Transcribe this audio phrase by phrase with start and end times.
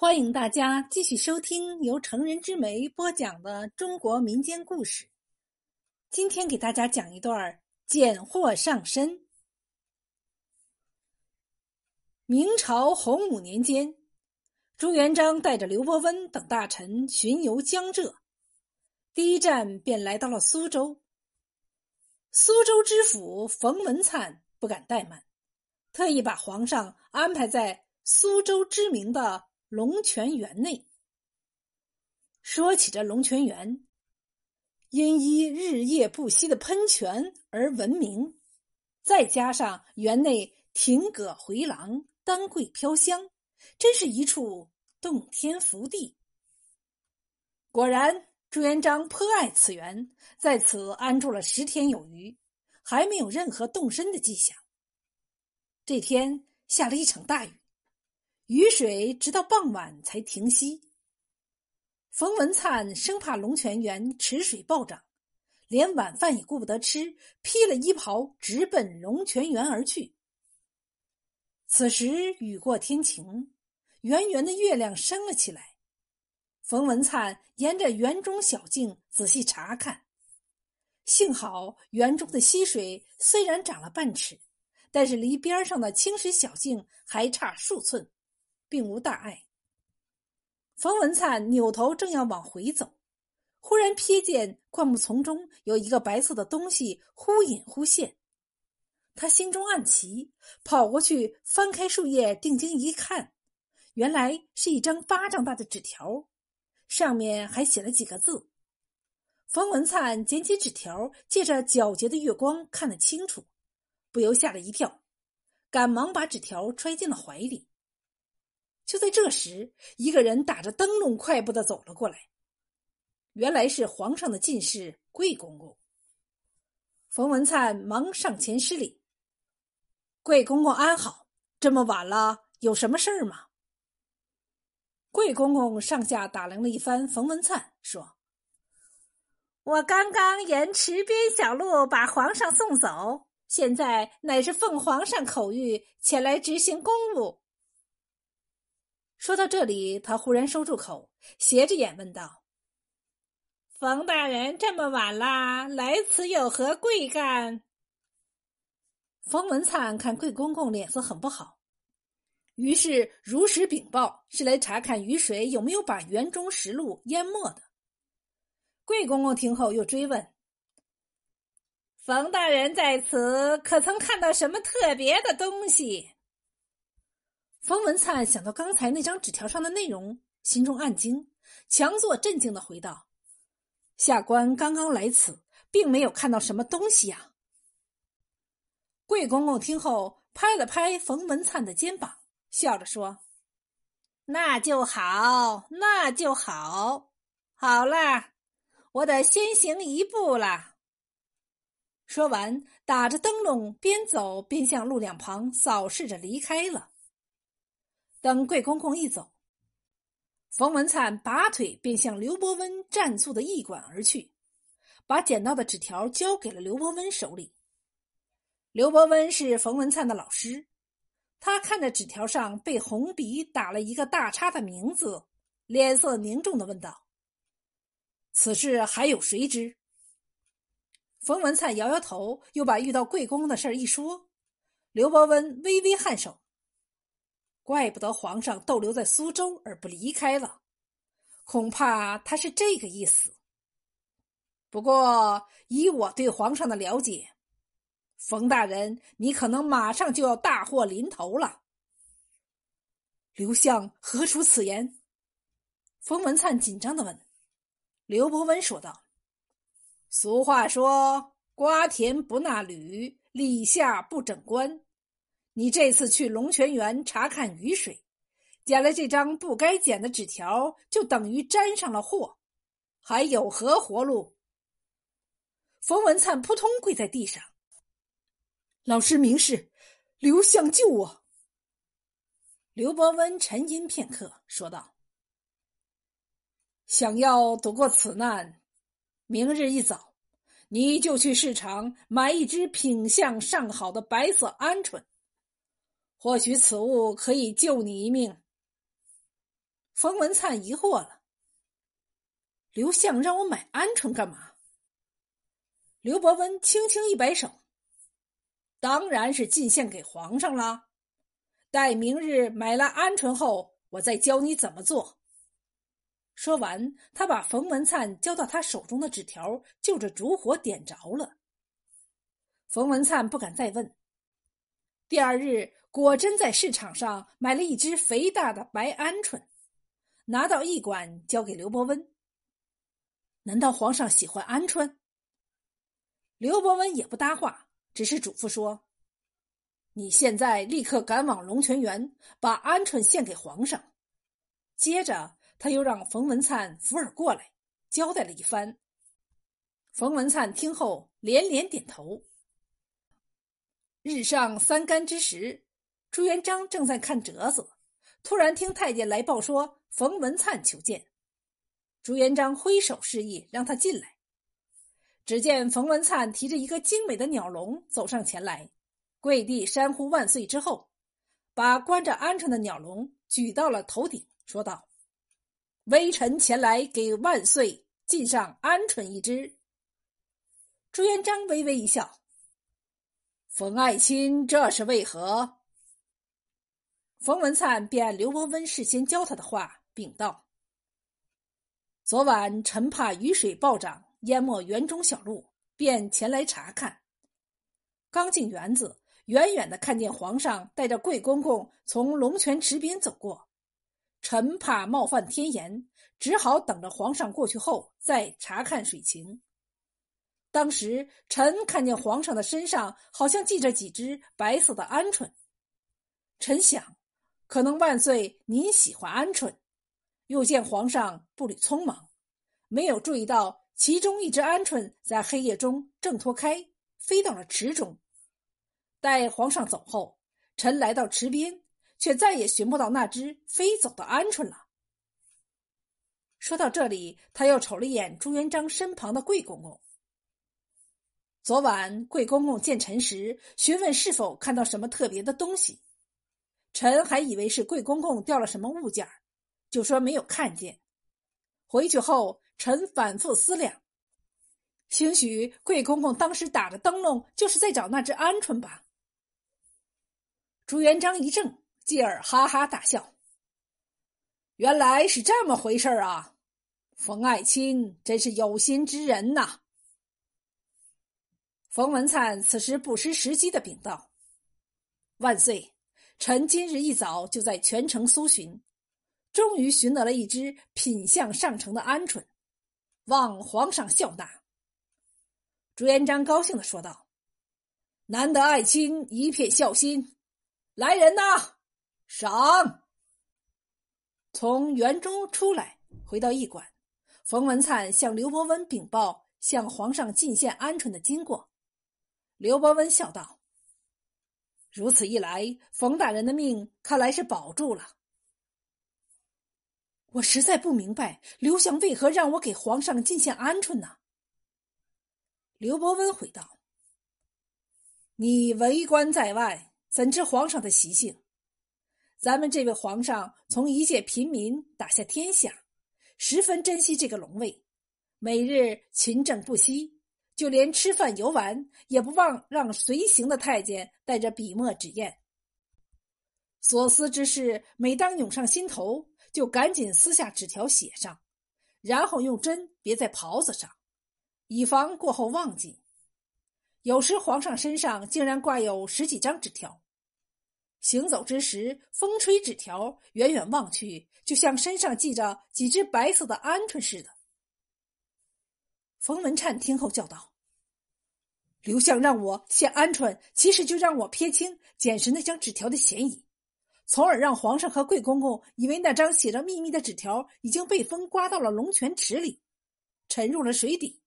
[0.00, 5.08] 欢迎大家继续收听由成人之美播讲的中国民间故事。
[6.08, 9.26] 今天给大家讲一段捡货上身。
[12.26, 13.92] 明朝洪武年间，
[14.76, 18.14] 朱元璋带着刘伯温等大臣巡游江浙，
[19.12, 21.00] 第一站便来到了苏州。
[22.30, 25.24] 苏州知府冯文灿不敢怠慢，
[25.92, 29.47] 特意把皇上安排在苏州知名的。
[29.68, 30.86] 龙泉园内，
[32.40, 33.86] 说起这龙泉园，
[34.88, 38.40] 因一日夜不息的喷泉而闻名，
[39.02, 43.28] 再加上园内亭阁回廊、丹桂飘香，
[43.76, 44.70] 真是一处
[45.02, 46.16] 洞天福地。
[47.70, 52.34] 果然，朱元璋颇爱此园，在此安住了十天有余，
[52.82, 54.56] 还没有任何动身的迹象。
[55.84, 57.52] 这天下了一场大雨。
[58.48, 60.80] 雨水直到傍晚才停息。
[62.10, 65.02] 冯文灿生怕龙泉园池水暴涨，
[65.68, 70.14] 连晚饭也顾不得吃，披了衣袍直奔龙泉园而去。
[71.66, 73.52] 此时雨过天晴，
[74.00, 75.74] 圆圆的月亮升了起来。
[76.62, 80.04] 冯文灿沿着园中小径仔细查看，
[81.04, 84.40] 幸好园中的溪水虽然涨了半尺，
[84.90, 88.10] 但是离边上的青石小径还差数寸。
[88.68, 89.44] 并无大碍。
[90.76, 92.94] 冯文灿扭头正要往回走，
[93.58, 98.16] 忽然瞥见灌木丛中有一个白色的东西忽隐忽现，
[99.14, 100.30] 他心中暗奇，
[100.62, 103.32] 跑过去翻开树叶，定睛一看，
[103.94, 106.28] 原来是一张巴掌大的纸条，
[106.86, 108.48] 上面还写了几个字。
[109.48, 113.44] 冯文灿捡起纸条，借着皎洁的月光看得清楚，
[114.12, 115.02] 不由吓了一跳，
[115.70, 117.66] 赶忙把纸条揣进了怀里。
[118.88, 122.18] 就在这时，一个人打着灯笼，快步的走了过来。
[123.34, 125.76] 原来是皇上的近侍贵公公。
[127.10, 128.98] 冯文灿忙上前施礼
[130.24, 131.26] ：“贵公公安好，
[131.60, 133.48] 这么晚了，有什么事儿吗？”
[135.12, 138.16] 贵公公上下打量了一番冯文灿，说
[139.64, 147.42] ：“我刚刚沿池边小路把皇上送走，现在乃是奉皇上口谕前来执行公务。”
[149.18, 152.42] 说到这里，他忽然收住口，斜着眼问道
[153.78, 157.62] ：“冯大人这么晚啦，来此有何贵干？”
[159.28, 161.58] 冯文灿看贵公公脸色很不好，
[162.54, 167.62] 于是如实禀报是来查看雨水有没有把园中石路淹没的。
[168.84, 170.32] 贵公公听后又追问
[172.06, 176.12] ：“冯大人在此可曾看到什么特别的东西？”
[177.60, 181.30] 冯文灿想到刚才那张纸条上的内容，心中暗惊，
[181.68, 183.06] 强作镇静的回道
[183.98, 187.32] ：“下官刚刚来此，并没有看到什么东西呀。”
[189.04, 192.18] 贵公公听后拍了拍冯文灿的肩膀，
[192.50, 193.18] 笑着说
[194.26, 197.10] ：“那就好，那就好，
[197.54, 198.34] 好啦，
[198.92, 200.76] 我得先行一步了。”
[202.06, 206.88] 说完，打着灯笼，边走边向路两旁扫视着离开了。
[208.20, 209.32] 等贵公公一走，
[210.50, 214.32] 冯文灿拔腿便向刘伯温暂宿的驿馆而去，
[215.06, 217.52] 把捡到的纸条交给了刘伯温手里。
[218.72, 220.66] 刘伯温是冯文灿的老师，
[221.38, 225.24] 他看着纸条上被红笔打了一个大叉的名字，
[225.66, 227.06] 脸色凝重的问道
[228.32, 229.76] ：“此事还有谁知？”
[231.22, 234.28] 冯文灿摇摇头，又把遇到贵公的事一说。
[234.90, 236.40] 刘伯温微微颔首。
[237.68, 240.62] 怪不得皇上逗留在苏州而不离开了，
[241.44, 243.36] 恐怕他是这个意思。
[244.70, 247.28] 不过以我对皇上的了解，
[248.16, 251.60] 冯大人，你可能马上就要大祸临头了。
[253.34, 254.98] 刘相何出此言？
[256.00, 257.20] 冯文灿紧张的问。
[258.06, 259.04] 刘伯温说道
[260.08, 264.80] ：“俗话说，瓜田不纳履，李下不整官。”
[265.58, 268.00] 你这次去龙泉园查看雨水，
[268.64, 272.38] 捡了这张不该捡的纸条，就等于沾上了祸，
[273.00, 274.36] 还有何活路？
[275.80, 277.42] 冯文灿扑通跪在地上，
[278.84, 279.72] 老师明示，
[280.20, 281.24] 刘相救我。
[282.72, 284.94] 刘伯温沉吟片刻，说道
[286.86, 288.60] ：“想要躲过此难，
[289.26, 290.14] 明日一早，
[290.68, 295.02] 你就去市场买一只品相上好的白色鹌鹑。”
[296.18, 298.36] 或许此物可以救你一命。
[299.94, 301.22] 冯文灿疑惑了
[302.74, 304.52] ：“刘向让我买鹌鹑干嘛？”
[306.02, 307.62] 刘伯温轻轻一摆手
[308.80, 310.88] ：“当然是进献给皇上啦。
[311.70, 315.18] 待明日买了鹌鹑后，我再教你怎么做。”
[316.34, 321.36] 说完，他把冯文灿交到他手中的纸条就着烛火点着了。
[322.68, 323.94] 冯文灿不敢再问。
[325.08, 329.42] 第二日，果真在市场上买了一只肥大的白鹌鹑，
[330.26, 332.08] 拿到驿馆交给刘伯温。
[333.42, 334.96] 难道皇上喜欢鹌鹑？
[336.36, 338.84] 刘伯温也不搭话，只是嘱咐说
[339.94, 343.92] ：“你现在立刻赶往龙泉园，把鹌鹑献给皇上。”
[344.76, 345.36] 接着。
[345.60, 347.50] 他又让冯文灿扶耳过来，
[347.90, 348.78] 交代了一番。
[349.90, 352.22] 冯文灿听后连连点头。
[354.02, 355.66] 日上三竿之时，
[356.10, 357.68] 朱元璋正在看折子，
[358.22, 361.04] 突然听太监来报说冯文灿求见。
[362.02, 364.14] 朱元璋挥手示意让他进来。
[365.26, 368.70] 只见冯文灿提着一个精美的鸟笼走上前来，
[369.20, 370.88] 跪地山呼万岁之后，
[371.52, 374.88] 把关着鹌鹑的鸟笼举到了头顶，说道。
[375.84, 379.54] 微臣前来给万岁进上鹌鹑一只。
[380.92, 382.18] 朱元璋微微一笑
[383.48, 385.56] ：“冯爱卿这是为何？”
[387.28, 390.46] 冯文灿便按刘伯温事先教他的话禀道
[392.02, 395.46] ：“昨晚臣怕雨水暴涨淹没园中小路，
[395.76, 397.02] 便前来查看。
[398.10, 403.46] 刚进园子，远远的看见皇上带着贵公公从龙泉池边走过。”
[404.22, 405.86] 臣怕冒犯天颜，
[406.18, 409.42] 只好等着皇上过去后再查看水情。
[410.50, 415.30] 当时臣看见皇上的身上好像系着几只白色的鹌鹑，
[416.40, 416.96] 臣想，
[417.48, 419.52] 可能万岁您喜欢鹌鹑，
[420.28, 422.08] 又见皇上步履匆忙，
[422.68, 426.64] 没有注意到其中一只鹌鹑在黑夜中挣脱开，
[426.98, 427.98] 飞到了池中。
[429.00, 430.20] 待皇上走后，
[430.56, 431.60] 臣来到池边。
[432.00, 434.66] 却再也寻不到那只飞走的鹌鹑了。
[436.38, 439.80] 说到这里，他又瞅了一眼朱元璋身旁的贵公公。
[441.42, 445.80] 昨晚贵公公见臣时，询问是否看到什么特别的东西，
[446.78, 449.04] 臣还以为是贵公公掉了什么物件
[449.68, 450.78] 就说没有看见。
[451.66, 453.82] 回去后，臣反复思量，
[454.88, 458.84] 兴许贵公公当时打着灯笼，就是在找那只鹌鹑吧。
[460.66, 461.58] 朱元璋一怔。
[461.84, 463.12] 继而哈哈大笑。
[464.54, 466.36] 原来是这么回事啊！
[466.94, 469.62] 冯爱卿真是有心之人呐。
[471.70, 474.10] 冯文灿此时不失时机的禀道
[475.18, 475.74] ：“万岁，
[476.18, 478.60] 臣今日一早就在全城搜寻，
[479.32, 482.24] 终于寻得了一只品相上乘的鹌鹑，
[483.04, 484.28] 望皇上笑纳。”
[485.76, 487.06] 朱元璋高兴的说道
[488.06, 490.16] ：“难得爱卿一片孝心，
[490.74, 491.54] 来人呐！”
[492.08, 492.82] 赏。
[494.32, 496.66] 从园中出来，回到驿馆，
[497.22, 501.48] 冯文灿向刘伯温禀报向皇上进献鹌鹑的经过。
[502.38, 503.37] 刘伯温笑道
[504.72, 507.96] ：“如此一来，冯大人的命看来是保住了。
[510.12, 513.96] 我实在不明白，刘翔为何让我给皇上进献鹌鹑呢？”
[515.58, 516.58] 刘伯温回道
[518.16, 521.20] ：“你为官在外，怎知皇上的习性？”
[522.18, 525.64] 咱们这位皇上从一介平民打下天下，
[526.16, 527.62] 十分珍惜这个龙位，
[528.18, 529.97] 每日勤政不息，
[530.38, 535.12] 就连吃饭游玩也不忘让随行的太监带着笔墨纸砚。
[536.60, 541.18] 所思之事每当涌上心头，就赶紧撕下纸条写上，
[541.80, 543.68] 然后用针别在袍子上，
[544.46, 545.82] 以防过后忘记。
[546.82, 549.82] 有时皇上身上竟然挂有十几张纸条。
[550.80, 557.10] 行走之时，风吹纸条，远远望去，就像身上系着几只白色的鹌鹑似的。
[559.00, 560.27] 冯文灿听后叫道
[561.62, 566.24] ：“刘相让我献鹌鹑，其实就让我撇清捡拾那张纸条的嫌疑，
[566.86, 572.40] 从而让皇上和贵公公以为那张写着秘密的纸条已经被风刮到了龙泉池里，
[573.08, 574.00] 沉入了水底。”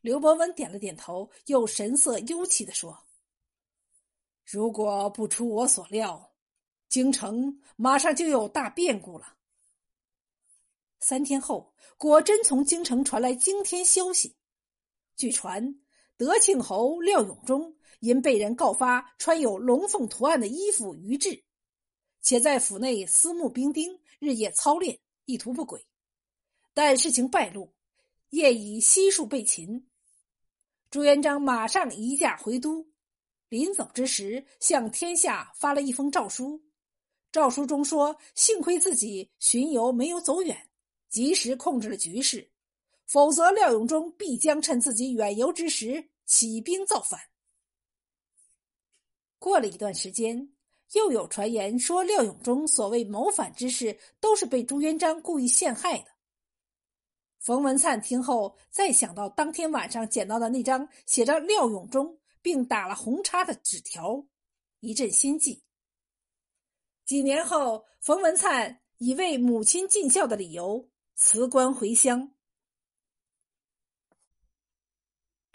[0.00, 2.96] 刘伯温点了点头，又神色幽气的说。
[4.44, 6.32] 如果不出我所料，
[6.88, 9.34] 京城马上就有大变故了。
[11.00, 14.36] 三天后，果真从京城传来惊天消息。
[15.16, 15.80] 据传，
[16.18, 21.44] 德庆侯廖永忠因被人告发穿有龙凤图案的衣服逾制，
[22.22, 25.86] 且在府内私募兵丁，日夜操练，意图不轨。
[26.74, 27.72] 但事情败露，
[28.30, 29.86] 业已悉数被擒。
[30.90, 32.84] 朱元璋马上移驾回都，
[33.48, 36.60] 临走之时，向天下发了一封诏书。
[37.30, 40.68] 诏书中说：“幸亏自己巡游没有走远，
[41.08, 42.50] 及时控制了局势，
[43.08, 47.18] 否则廖永忠必将趁自己远游之时起兵造反。”
[49.40, 50.52] 过了一段时间，
[50.92, 56.10] 又有传言说廖永忠所谓谋反之事，都是被朱元璋故意陷害的。
[57.38, 64.26] 冯文灿听后，再想到当天晚上捡到的那张写着廖永忠并打了红叉的纸条，
[64.80, 65.62] 一阵心悸。
[67.06, 72.34] 几年后，冯文灿以为母亲尽孝的理由辞官回乡。